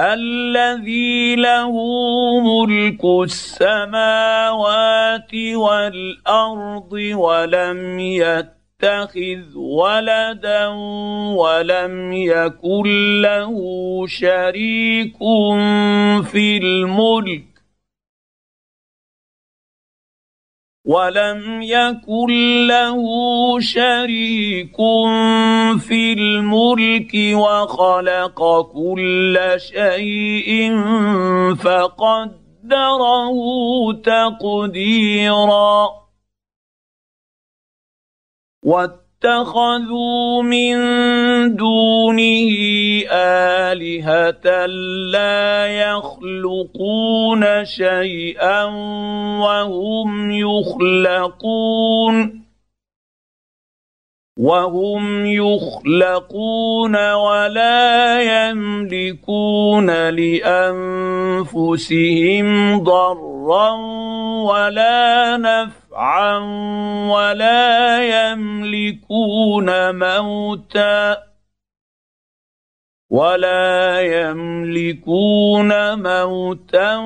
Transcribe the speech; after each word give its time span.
الذي 0.00 1.36
له 1.36 1.72
ملك 2.40 3.04
السماوات 3.24 4.54
والأرض 5.54 6.92
ولم 6.92 7.98
يتخذ 8.00 9.56
ولدا 9.56 10.66
ولم 11.38 12.12
يكن 12.12 13.20
له 13.22 13.54
شريك 14.06 15.18
في 16.24 16.58
الملك 16.62 17.53
ولم 20.84 21.62
يكن 21.62 22.66
له 22.66 22.96
شريك 23.60 24.76
في 25.80 26.12
الملك 26.12 27.12
وخلق 27.34 28.60
كل 28.72 29.38
شيء 29.56 30.76
فقدره 31.54 33.36
تقديرا 34.04 35.88
اتخذوا 39.22 40.42
من 40.42 40.76
دونه 41.56 42.50
آلهة 43.10 44.66
لا 45.12 45.66
يخلقون 45.66 47.64
شيئا 47.64 48.64
وهم 49.40 50.30
يخلقون 50.30 52.14
وهم 54.38 55.26
يخلقون 55.26 57.12
ولا 57.12 58.20
يملكون 58.22 59.90
لأنفسهم 60.10 61.68
ضرا 62.82 63.70
ولا 64.42 65.36
نفعا 65.36 66.38
ولا 67.08 67.98
يملكون 68.02 69.98
موتا 69.98 71.16
ولا 73.10 74.00
يملكون 74.00 75.70
موتا 76.02 76.96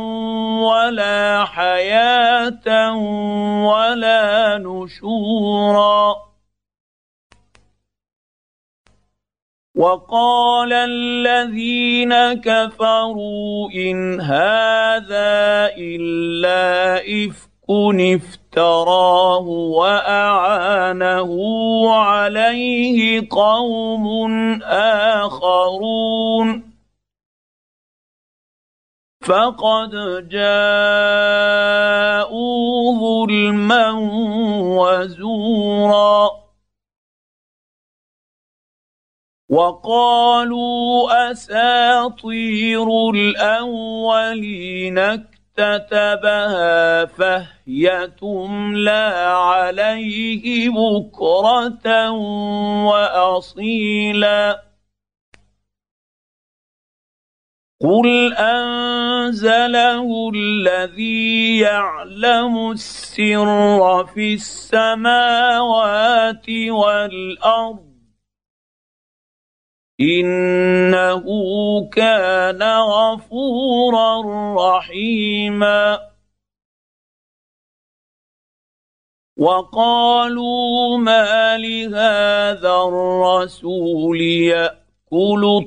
ولا 0.64 1.44
حياة 1.44 2.92
ولا 3.64 4.58
نشورا 4.58 6.27
وقال 9.78 10.72
الذين 10.72 12.14
كفروا 12.42 13.70
إن 13.70 14.20
هذا 14.20 15.70
إلا 15.78 16.96
إفك 16.98 17.48
افتراه 17.68 19.46
وأعانه 19.78 21.32
عليه 21.94 23.28
قوم 23.30 24.06
آخرون. 25.24 26.62
فقد 29.22 29.91
جاءوا 30.28 31.08
ظلما 33.00 33.91
وزورا. 34.78 36.38
وقالوا 39.48 41.31
أساطير 41.31 42.86
الأولين 43.14 44.98
اكتتبها 44.98 47.04
فهي 47.04 48.10
تملى 48.20 49.12
عليه 49.26 50.70
بكرة 50.70 52.10
وأصيلا. 52.84 54.69
قل 57.80 58.34
انزله 58.34 60.30
الذي 60.34 61.59
يعلم 61.59 62.70
السر 62.70 64.06
في 64.06 64.34
السماوات 64.34 66.47
والارض 66.69 67.88
إنه 70.00 71.25
كان 71.92 72.62
غفورا 72.62 74.22
رحيما. 74.59 76.09
وقالوا 79.38 80.98
ما 80.98 81.59
لهذا 81.59 82.75
الرسول 82.88 84.20
يأكل 84.20 85.66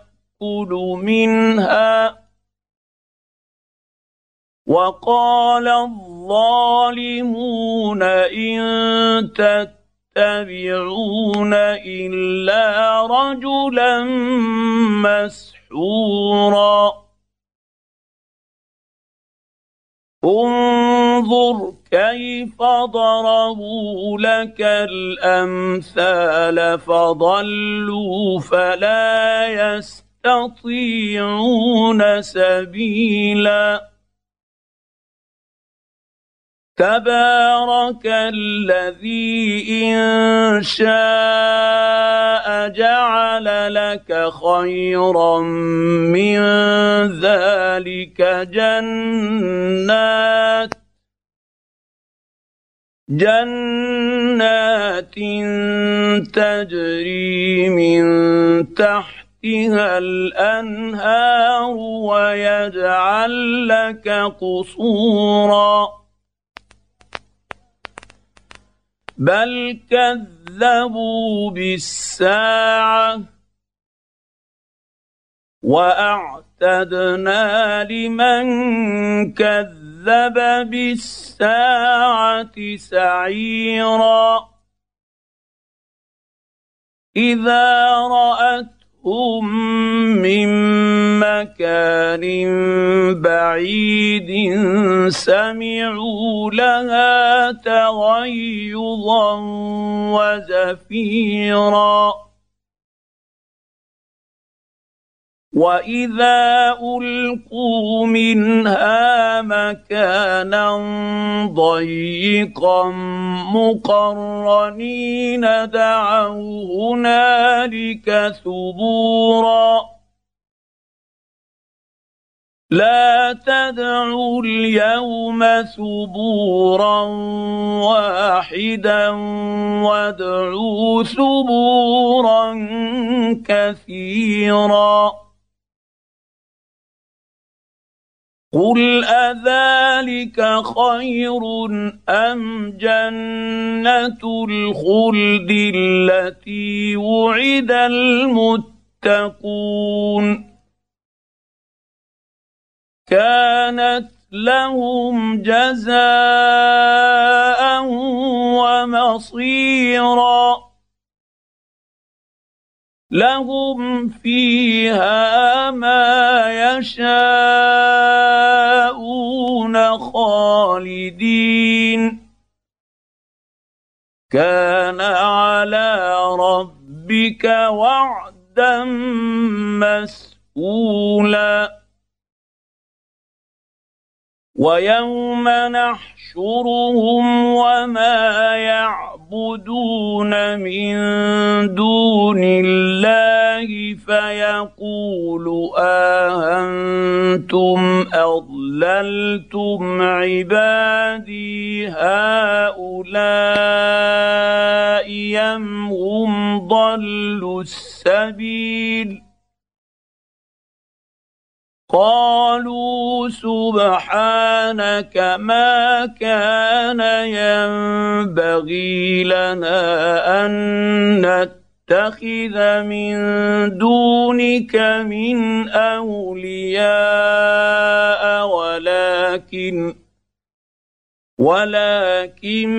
يأكل 0.41 0.73
منها. 1.03 2.21
وقال 4.67 5.67
الظالمون 5.67 7.23
إن 8.03 8.61
تتبعون 9.33 11.53
إلا 11.85 13.01
رجلا 13.05 14.03
مسحورا. 15.03 16.91
انظر 20.23 21.73
كيف 21.91 22.61
ضربوا 22.61 24.19
لك 24.19 24.61
الأمثال 24.91 26.79
فضلوا 26.79 28.39
فلا 28.39 29.47
يستطيعون 29.47 30.10
يستطيعون 30.25 32.21
سبيلا. 32.21 33.91
تبارك 36.77 38.05
الذي 38.05 39.85
إن 39.85 40.63
شاء 40.63 42.67
جعل 42.69 43.73
لك 43.73 44.29
خيرا 44.29 45.39
من 46.13 46.39
ذلك 47.19 48.21
جنات. 48.51 50.69
جنات 53.09 55.15
تجري 56.33 57.69
من 57.69 58.03
تحت 58.73 59.20
تحتها 59.41 59.97
الانهار 59.97 61.75
ويجعل 61.77 63.67
لك 63.67 64.09
قصورا 64.41 66.01
بل 69.17 69.79
كذبوا 69.89 71.51
بالساعة 71.51 73.21
واعتدنا 75.63 77.43
لمن 77.83 78.45
كذب 79.33 80.33
بالساعة 80.69 82.51
سعيرا 82.75 84.51
اذا 87.15 87.97
راتهم 87.97 88.70
من 90.21 90.49
مكان 91.19 92.23
بعيد 93.21 94.29
سمعوا 95.09 96.51
لها 96.51 97.51
تغيظا 97.51 99.39
وزفيرا. 100.91 102.13
واذا 105.53 106.77
القوا 106.79 108.05
منها 108.05 109.41
مكانا 109.41 110.77
ضيقا 111.53 112.91
مقرنين 113.55 115.41
دعوا 115.69 116.93
هنالك 116.95 118.33
ثبورا 118.43 119.81
لا 122.71 123.33
تدعوا 123.45 124.43
اليوم 124.43 125.43
ثبورا 125.75 127.01
واحدا 127.83 129.09
وادعوا 129.83 131.03
ثبورا 131.03 132.53
كثيرا 133.47 135.11
قل 138.53 139.03
اذلك 139.03 140.41
خير 140.75 141.41
ام 142.09 142.71
جنه 142.77 144.19
الخلد 144.49 145.51
التي 145.75 146.97
وعد 146.97 147.71
المتقون 147.71 149.31
كانت 153.07 154.11
لهم 154.31 155.41
جزاء 155.41 156.01
ومصيرا 159.15 160.70
لهم 163.11 164.09
فيها 164.09 165.71
ما 165.71 166.45
يشاءون 166.77 167.07
خالدين. 169.97 171.51
كان 174.31 175.01
على 175.01 176.17
ربك 176.39 177.43
وعدا 177.69 178.83
مسئولا 180.55 181.80
ويوم 184.61 185.49
نحشرهم 185.49 187.45
وما 187.45 188.55
يعبدون 188.55 190.59
من 190.59 190.95
دون 191.75 192.43
الله 192.43 193.95
فيقول 194.05 195.71
آهنتم 195.77 197.79
أضللتم 198.13 200.01
عبادي 200.01 201.87
هؤلاء 201.87 203.11
أم 205.55 205.87
هم 205.87 206.67
ضلوا 206.67 207.61
السبيل 207.61 209.30
قالوا 211.91 213.29
سبحانك 213.29 215.17
ما 215.39 216.05
كان 216.05 216.99
ينبغي 217.27 219.23
لنا 219.23 220.45
أن 220.45 220.51
نتخذ 221.19 222.83
من 222.83 223.17
دونك 223.77 224.75
من 225.05 225.69
أولياء 225.69 226.81
ولكن 228.47 229.95
ولكن 231.39 232.69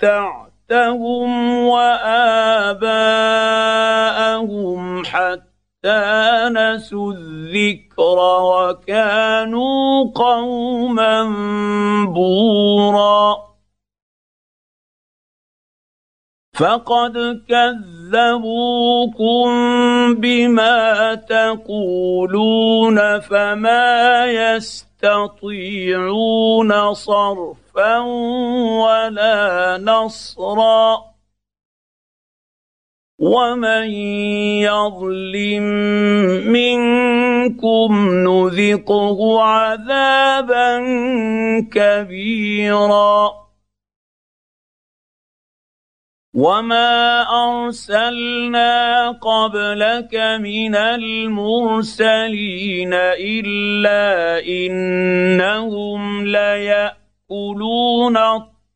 متعتهم 0.00 1.30
وآباءهم 1.66 2.84
حتى 5.04 5.49
نسوا 5.86 7.12
الذكر 7.12 8.18
وكانوا 8.42 10.12
قوما 10.14 11.24
بورا. 12.04 13.36
فقد 16.54 17.42
كذبوكم 17.48 19.46
بما 20.14 21.14
تقولون 21.14 23.20
فما 23.20 24.26
يستطيعون 24.26 25.34
صرفا 26.94 27.98
ولا 28.78 29.78
نصرا. 29.78 31.09
ومن 33.20 33.90
يظلم 34.64 35.62
منكم 36.48 37.90
نذقه 38.24 39.42
عذابا 39.42 40.78
كبيرا 41.72 43.40
وما 46.34 47.22
ارسلنا 47.28 49.10
قبلك 49.10 50.14
من 50.40 50.74
المرسلين 50.74 52.14
الا 53.20 54.38
انهم 54.48 56.26
لياكلون 56.26 58.16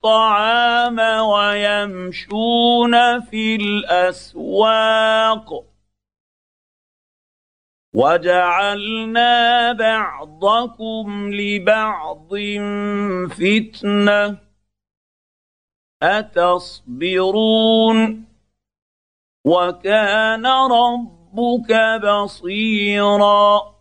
الطعام 0.05 0.99
ويمشون 1.29 3.20
في 3.20 3.56
الأسواق. 3.56 5.65
وجعلنا 7.94 9.73
بعضكم 9.73 11.31
لبعض 11.32 12.29
فتنة. 13.29 14.39
أتصبرون؟ 16.03 18.25
وكان 19.44 20.46
ربك 20.46 22.01
بصيرا. 22.05 23.73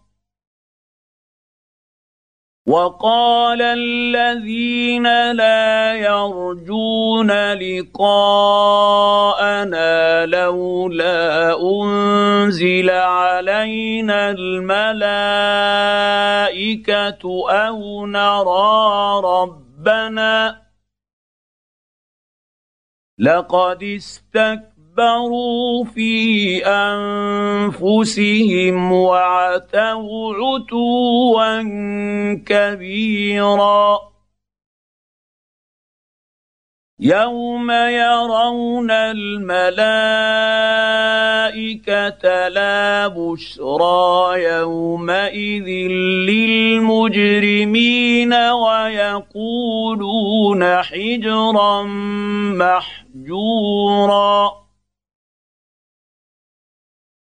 وقال 2.68 3.62
الذين 3.62 5.32
لا 5.32 5.94
يرجون 5.94 7.32
لقاءنا 7.54 8.66
لولا 10.26 11.56
أنزل 11.62 12.90
علينا 12.90 14.30
الملائكة 14.30 14.84
أو 17.50 18.06
نرى 18.06 19.22
ربنا 19.24 20.62
لقد 23.20 23.84
استكبروا 23.84 24.73
استكبروا 24.94 25.84
في 25.84 26.66
انفسهم 26.66 28.12
وعتوا 28.92 30.34
عتوا 30.34 31.62
كبيرا 32.46 34.00
يوم 37.00 37.72
يرون 37.72 38.92
الملائكه 38.92 39.58
لا 42.48 43.08
بشرى 43.08 44.44
يومئذ 44.44 45.68
للمجرمين 46.30 47.74
ويقولون 48.54 49.84
حجرا 50.84 51.84
محجورا 53.24 54.63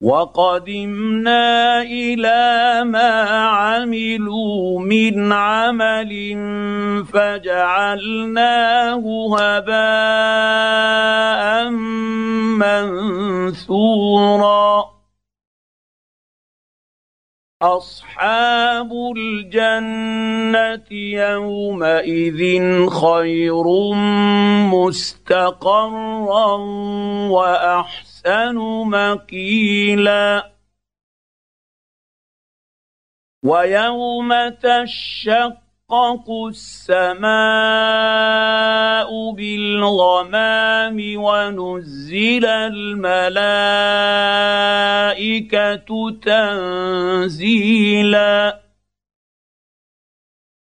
وقدمنا 0.01 1.83
إلى 1.83 2.85
ما 2.85 3.23
عملوا 3.49 4.81
من 4.81 5.33
عمل 5.33 6.13
فجعلناه 7.13 9.01
هباء 9.39 10.51
منثورا. 13.71 14.17
أصحاب 17.63 18.93
الجنة 19.17 20.89
يومئذ 20.93 22.41
خير 22.89 23.65
مستقرا 24.75 26.57
وأحسن 27.31 28.16
مقيلا. 28.85 30.53
ويوم 33.45 34.49
تشق 34.49 35.67
تشقق 35.87 36.27
السماء 36.49 37.31
بالغمام 39.31 40.99
ونزل 41.17 42.45
الملائكة 42.47 43.31
تنزيلا. 46.23 47.51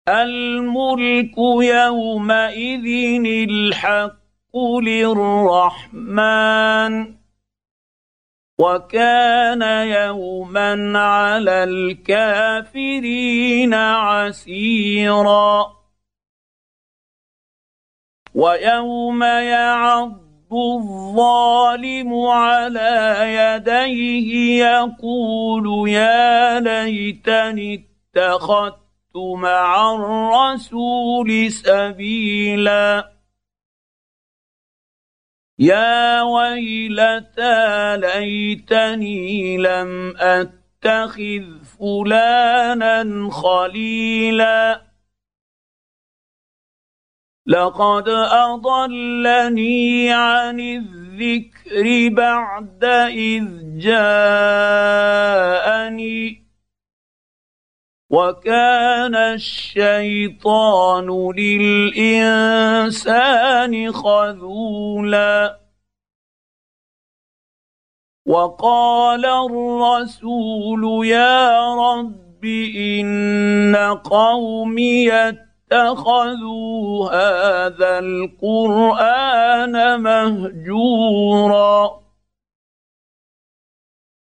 الملك 0.10 1.38
يومئذ 1.62 2.88
الحق 3.50 4.58
للرحمن. 4.84 6.00
وكان 8.60 9.62
يوما 9.88 11.00
على 11.00 11.64
الكافرين 11.64 13.74
عسيرا. 13.74 15.80
ويوم 18.36 19.24
يعض 19.24 20.20
الظالم 20.52 22.14
على 22.28 23.18
يديه 23.40 24.66
يقول 24.66 25.90
يا 25.90 26.60
ليتني 26.60 27.86
اتخذت 28.16 29.16
مع 29.16 29.96
الرسول 29.96 31.52
سبيلا. 31.52 33.19
يا 35.60 36.22
ويلتى 36.22 37.98
ليتني 37.98 39.58
لم 39.58 40.14
أتخذ 40.18 41.44
فلانا 41.80 43.30
خليلا. 43.32 44.82
لقد 47.46 48.10
أضلني 48.32 50.14
عن 50.14 50.60
الذكر 50.60 52.10
بعد 52.16 52.84
إذ 53.10 53.46
جاءني. 53.80 54.90
وكان 58.10 59.16
الشيطان 59.16 61.08
للإنسان 61.38 62.94
خذولا. 63.92 65.60
وقال 68.26 69.26
الرسول 69.26 71.06
يا 71.06 71.76
رب 71.76 72.46
إن 72.76 73.76
قومي 74.04 75.14
اتخذوا 75.14 77.10
هذا 77.10 78.00
القرآن 78.00 80.02
مهجورا. 80.02 82.00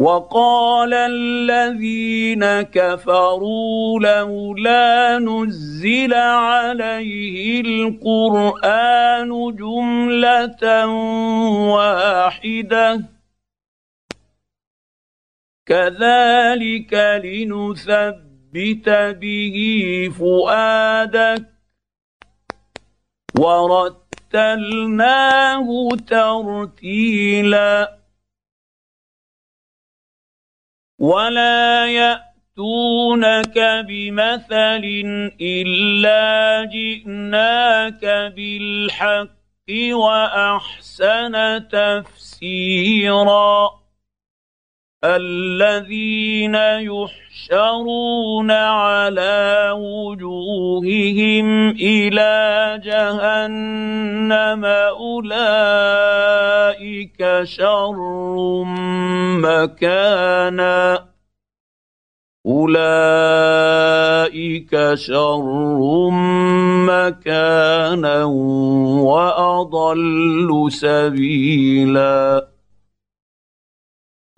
وقال 0.00 0.94
الذين 0.94 2.62
كفروا 2.62 4.00
لولا 4.00 5.18
نزل 5.18 6.14
عليه 6.14 7.60
القرآن 7.60 9.56
جملة 9.56 10.86
واحدة. 11.76 13.04
كذلك 15.66 17.20
لنثبت 17.24 18.88
به 19.20 19.58
فؤادك. 20.18 21.46
ورتلناه 23.38 24.88
ترتيلا. 26.08 27.99
ولا 31.00 31.86
ياتونك 31.86 33.58
بمثل 33.88 34.84
الا 35.40 36.64
جئناك 36.64 38.04
بالحق 38.36 39.28
واحسن 39.92 41.68
تفسيرا 41.68 43.79
الذين 45.04 46.54
يحشرون 46.54 48.50
على 48.50 49.70
وجوههم 49.72 51.70
إلى 51.70 52.80
جهنم 52.84 54.64
أولئك 54.64 55.20
شر 57.42 57.96
مكانا. 59.40 61.10
أولئك 62.46 63.14
شر 64.94 66.10
مكانا 66.86 68.24
وأضل 69.04 70.66
سبيلا. 70.72 72.49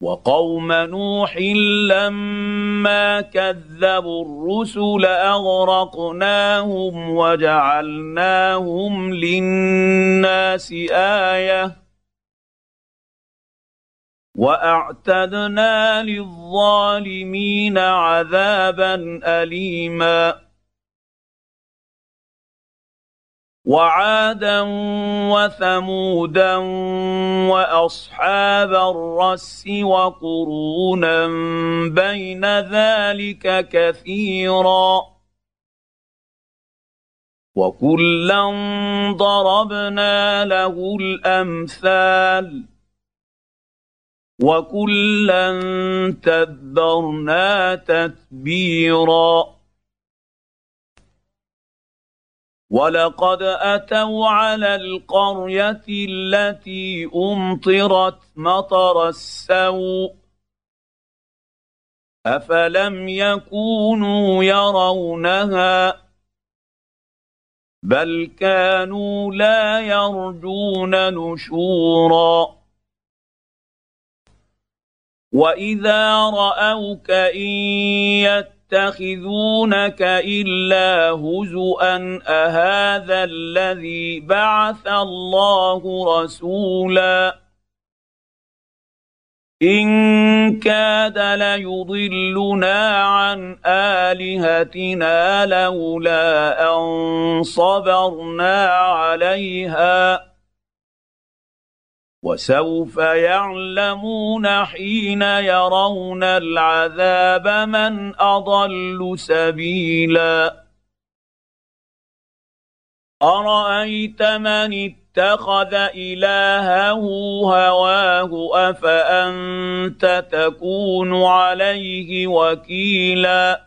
وقوم 0.00 0.72
نوح 0.72 1.36
لما 1.88 3.20
كذبوا 3.20 4.24
الرسل 4.24 5.04
أغرقناهم 5.04 7.10
وجعلناهم 7.10 9.14
للناس 9.14 10.72
آية 10.92 11.76
وأعتدنا 14.36 16.02
للظالمين 16.02 17.78
عذابا 17.78 19.20
اليما 19.24 20.45
وعادا 23.66 24.60
وثمودا 25.34 26.56
وأصحاب 27.50 28.72
الرس 28.74 29.64
وقرونا 29.82 31.26
بين 31.88 32.44
ذلك 32.60 33.68
كثيرا 33.68 35.00
وكلا 37.56 38.44
ضربنا 39.16 40.44
له 40.44 40.96
الأمثال 41.00 42.64
وكلا 44.42 45.60
تبرنا 46.22 47.74
تتبيرا 47.74 49.55
ولقد 52.76 53.42
اتوا 53.42 54.28
على 54.28 54.74
القريه 54.74 55.84
التي 55.88 57.10
امطرت 57.14 58.18
مطر 58.36 59.08
السوء 59.08 60.14
افلم 62.26 63.08
يكونوا 63.08 64.44
يرونها 64.44 66.02
بل 67.82 68.30
كانوا 68.38 69.34
لا 69.34 69.80
يرجون 69.80 71.14
نشورا 71.14 72.56
واذا 75.32 76.30
راوك 76.30 77.10
ان 77.10 78.55
يتخذونك 78.72 80.02
إلا 80.02 81.10
هزءا 81.10 82.20
أهذا 82.26 83.24
الذي 83.24 84.20
بعث 84.20 84.86
الله 84.86 85.82
رسولا؟ 86.22 87.38
إن 89.62 89.86
كاد 90.60 91.18
ليضلنا 91.18 93.02
عن 93.02 93.58
آلهتنا 93.66 95.46
لولا 95.46 96.62
أن 96.74 97.42
صبرنا 97.42 98.66
عليها. 98.66 100.35
وسوف 102.26 102.96
يعلمون 102.96 104.64
حين 104.64 105.22
يرون 105.22 106.22
العذاب 106.22 107.48
من 107.68 108.20
أضل 108.20 109.14
سبيلا. 109.18 110.64
أرأيت 113.22 114.22
من 114.22 114.70
اتخذ 114.90 115.74
إلهه 115.94 117.04
هواه؟ 117.44 118.50
أفأنت 118.70 120.24
تكون 120.32 121.24
عليه 121.24 122.26
وكيلا؟ 122.26 123.66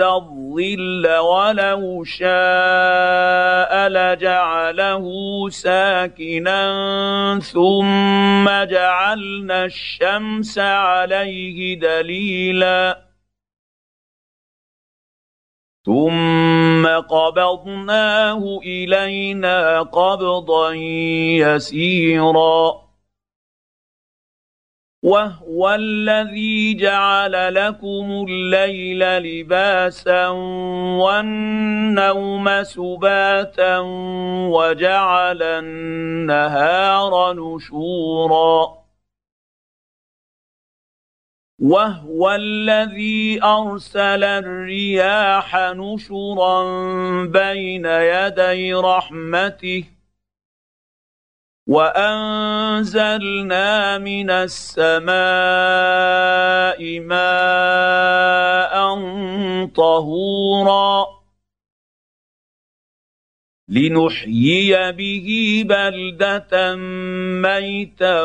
الظل 0.00 1.06
ولو 1.06 2.04
شاء 2.04 3.88
لجعله 3.88 5.04
ساكنا 5.48 6.60
ثم 7.42 8.64
جعلنا 8.64 9.64
الشمس 9.64 10.58
عليه 10.58 11.78
دليلا 11.78 13.04
ثم 15.84 16.86
قبضناه 16.86 18.60
الينا 18.64 19.82
قبضا 19.82 20.72
يسيرا 21.44 22.83
وهو 25.04 25.74
الذي 25.74 26.74
جعل 26.74 27.54
لكم 27.54 28.24
الليل 28.28 29.18
لباسا 29.18 30.28
والنوم 30.98 32.62
سباتا 32.62 33.78
وجعل 34.48 35.42
النهار 35.42 37.32
نشورا 37.32 38.84
وهو 41.58 42.30
الذي 42.30 43.44
ارسل 43.44 44.24
الرياح 44.24 45.56
نشرا 45.56 46.62
بين 47.24 47.86
يدي 47.86 48.74
رحمته 48.74 49.84
وانزلنا 51.66 53.18
من 53.98 54.30
السماء 54.30 55.10
ماء 57.00 58.74
طهورا 59.66 61.06
لنحيي 63.68 64.92
به 64.92 65.62
بلده 65.68 66.76
ميتا 67.42 68.22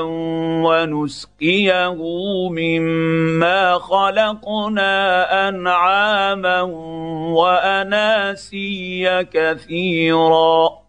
ونسقيه 0.65 1.95
مما 2.49 3.77
خلقنا 3.79 5.49
انعاما 5.49 6.61
واناسيا 7.39 9.21
كثيرا 9.21 10.88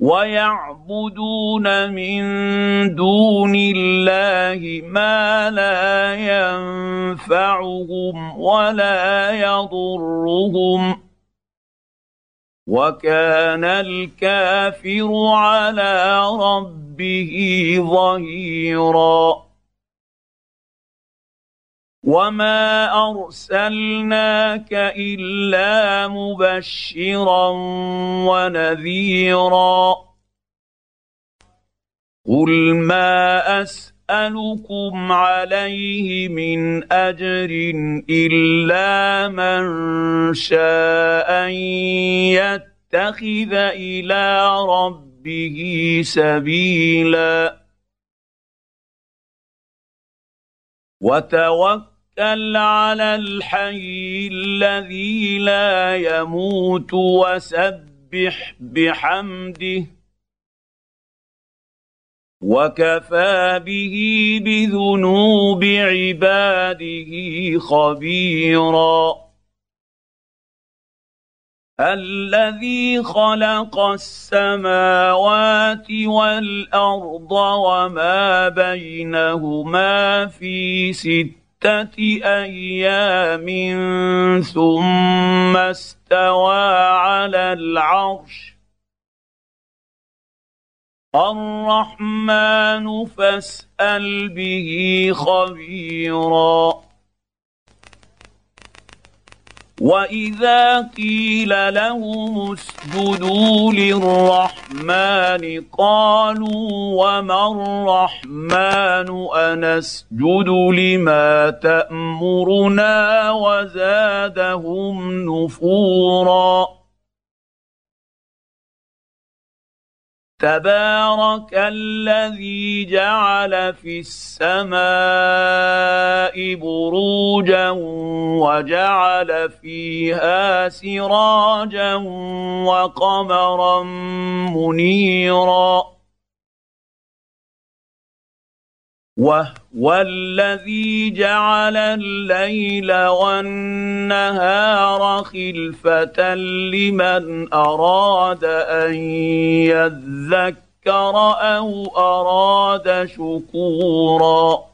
ويعبدون 0.00 1.90
من 1.92 2.24
دون 2.94 3.54
الله 3.54 4.82
ما 4.86 5.50
لا 5.50 6.14
ينفعهم 7.14 8.40
ولا 8.40 9.30
يضرهم. 9.30 11.00
وكان 12.66 13.64
الكافر 13.64 15.10
على 15.34 16.20
ربه 16.40 17.74
ظهيرا. 17.78 19.44
وما 22.04 22.92
ارسلناك 22.92 24.72
الا 24.72 26.08
مبشرا 26.08 27.48
ونذيرا 28.28 29.94
قل 32.28 32.74
ما 32.74 33.62
اسالكم 33.62 35.12
عليه 35.12 36.28
من 36.28 36.92
اجر 36.92 37.50
الا 38.10 39.28
من 39.28 39.64
شاء 40.34 41.30
ان 41.46 41.50
يتخذ 42.36 43.54
إلى 43.54 44.50
ربه 44.68 46.00
سبيلا 46.04 47.64
وتوكل 51.00 51.93
توكل 52.16 52.56
على 52.56 53.14
الحي 53.14 54.28
الذي 54.32 55.38
لا 55.38 55.96
يموت 55.96 56.94
وسبح 56.94 58.54
بحمده. 58.60 59.86
وكفى 62.42 63.62
به 63.64 63.96
بذنوب 64.44 65.64
عباده 65.64 67.12
خبيرا. 67.58 69.24
الذي 71.80 73.02
خلق 73.02 73.78
السماوات 73.78 75.90
والأرض 75.90 77.32
وما 77.32 78.48
بينهما 78.48 80.26
في 80.26 80.92
سته 80.92 81.43
أيام 82.24 83.46
ثم 84.40 85.56
استوى 85.56 86.76
على 86.88 87.52
العرش. 87.52 88.54
الرحمن 91.14 93.04
فاسأل 93.04 94.28
به 94.28 95.10
خبيرا. 95.14 96.84
واذا 99.80 100.80
قيل 100.96 101.74
لهم 101.74 102.52
اسجدوا 102.52 103.72
للرحمن 103.72 105.62
قالوا 105.78 106.70
وما 106.94 107.46
الرحمن 107.52 109.08
انسجد 109.34 110.48
لما 110.78 111.50
تامرنا 111.50 113.30
وزادهم 113.30 115.12
نفورا 115.24 116.83
تبارك 120.44 121.54
الذي 121.54 122.84
جعل 122.84 123.74
في 123.74 124.00
السماء 124.00 124.74
بروجا 126.54 127.70
وجعل 128.44 129.50
فيها 129.62 130.68
سراجا 130.68 131.94
وقمرا 132.64 133.82
منيرا 134.52 135.93
وهو 139.16 139.94
الذي 139.94 141.10
جعل 141.10 141.76
الليل 141.76 142.92
والنهار 143.06 144.44
خلفه 145.24 146.34
لمن 146.34 147.52
اراد 147.54 148.44
ان 148.44 148.94
يذكر 149.70 151.16
أو 151.40 151.86
اراد 151.96 153.08
شكورا 153.08 154.73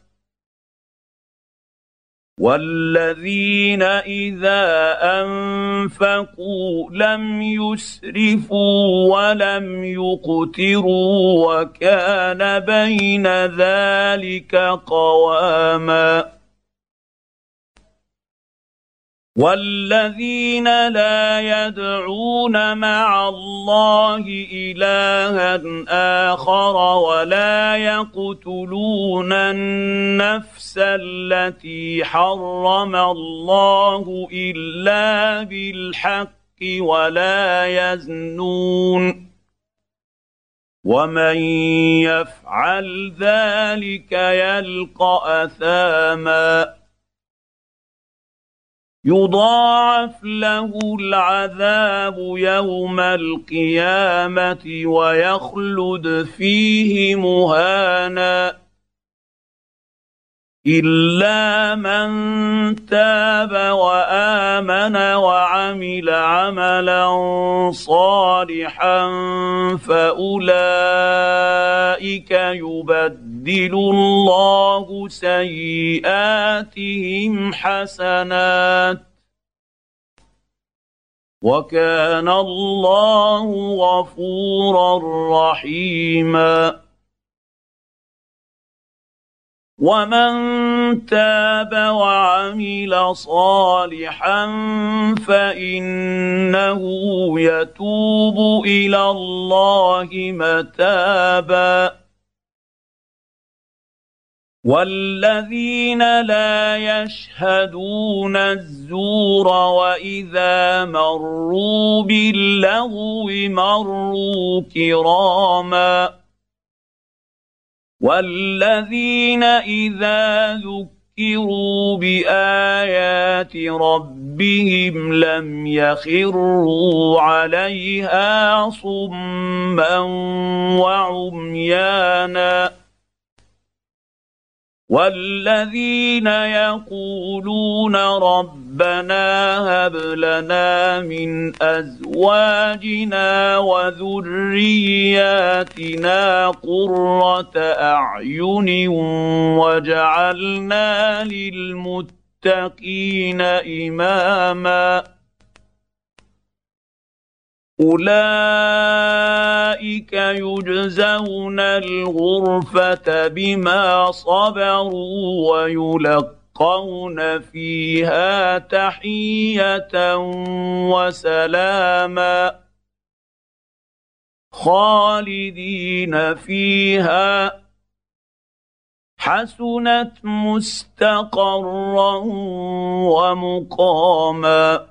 والذين 2.41 3.83
اذا 3.83 4.97
انفقوا 5.21 6.89
لم 6.91 7.41
يسرفوا 7.41 9.13
ولم 9.13 9.83
يقتروا 9.83 11.61
وكان 11.61 12.59
بين 12.59 13.27
ذلك 13.45 14.55
قواما 14.85 16.40
والذين 19.37 20.87
لا 20.87 21.39
يدعون 21.39 22.77
مع 22.77 23.29
الله 23.29 24.25
الها 24.53 25.61
اخر 26.33 26.75
ولا 26.97 27.77
يقتلون 27.77 29.33
النفس 29.33 30.75
التي 30.77 32.03
حرم 32.05 32.95
الله 32.95 34.27
الا 34.33 35.43
بالحق 35.43 36.61
ولا 36.79 37.65
يزنون 37.65 39.31
ومن 40.83 41.37
يفعل 42.03 43.13
ذلك 43.19 44.11
يلقى 44.11 45.45
اثاما 45.45 46.80
يضاعف 49.05 50.23
له 50.23 50.71
العذاب 50.99 52.17
يوم 52.37 52.99
القيامة 52.99 54.83
ويخلد 54.85 56.27
فيه 56.37 57.15
مهانا. 57.15 58.60
الا 60.67 61.75
من 61.75 62.75
تاب 62.85 63.51
وامن 63.73 64.95
وعمل 64.95 66.09
عملا 66.09 67.07
صالحا 67.71 69.09
فاولئك 69.77 70.71
يبدل 72.31 73.73
الله 73.73 75.07
سيئاتهم 75.07 76.13
حسنات 77.53 78.97
وكان 81.41 82.29
الله 82.29 83.75
غفورا 83.75 85.01
رحيما 85.31 86.80
ومن 89.81 91.05
تاب 91.05 91.73
وعمل 91.73 93.15
صالحا 93.15 94.45
فانه 95.27 96.81
يتوب 97.39 98.65
إلى 98.65 99.09
الله 99.09 100.09
متابا 100.13 102.01
والذين 104.65 106.21
لا 106.21 106.77
يشهدون 106.77 108.35
الزور 108.37 109.47
واذا 109.47 110.85
مروا 110.85 112.03
باللغو 112.03 113.29
مروا 113.49 114.61
كراما 114.73 116.20
والذين 118.01 119.43
اذا 119.43 120.53
ذكروا 120.55 121.97
بايات 121.97 123.55
ربهم 123.55 125.13
لم 125.13 125.67
يخروا 125.67 127.21
عليها 127.21 128.69
صما 128.69 129.99
وعميانا 130.79 132.71
والذين 134.91 136.27
يقولون 136.27 137.95
ربنا 137.95 139.57
هب 139.67 139.95
لنا 139.95 140.99
من 140.99 141.53
أزواجنا 141.61 143.57
وذرياتنا 143.57 144.91
قرة 146.49 147.51
أعين 147.57 148.87
وجعلنا 149.59 151.23
للمتقين 151.23 153.01
إماما 153.41 155.03
أولئك 157.81 158.13
يجزون 160.13 161.59
الغرفة 161.59 163.27
بما 163.27 164.11
صبروا 164.11 165.51
ويلقون 165.51 167.39
فيها 167.39 168.57
تحية 168.57 170.15
وسلاما 170.91 172.59
خالدين 174.53 176.35
فيها. 176.35 177.61
حسنت 179.17 180.13
مستقرا 180.23 182.15
ومقاما. 183.15 184.90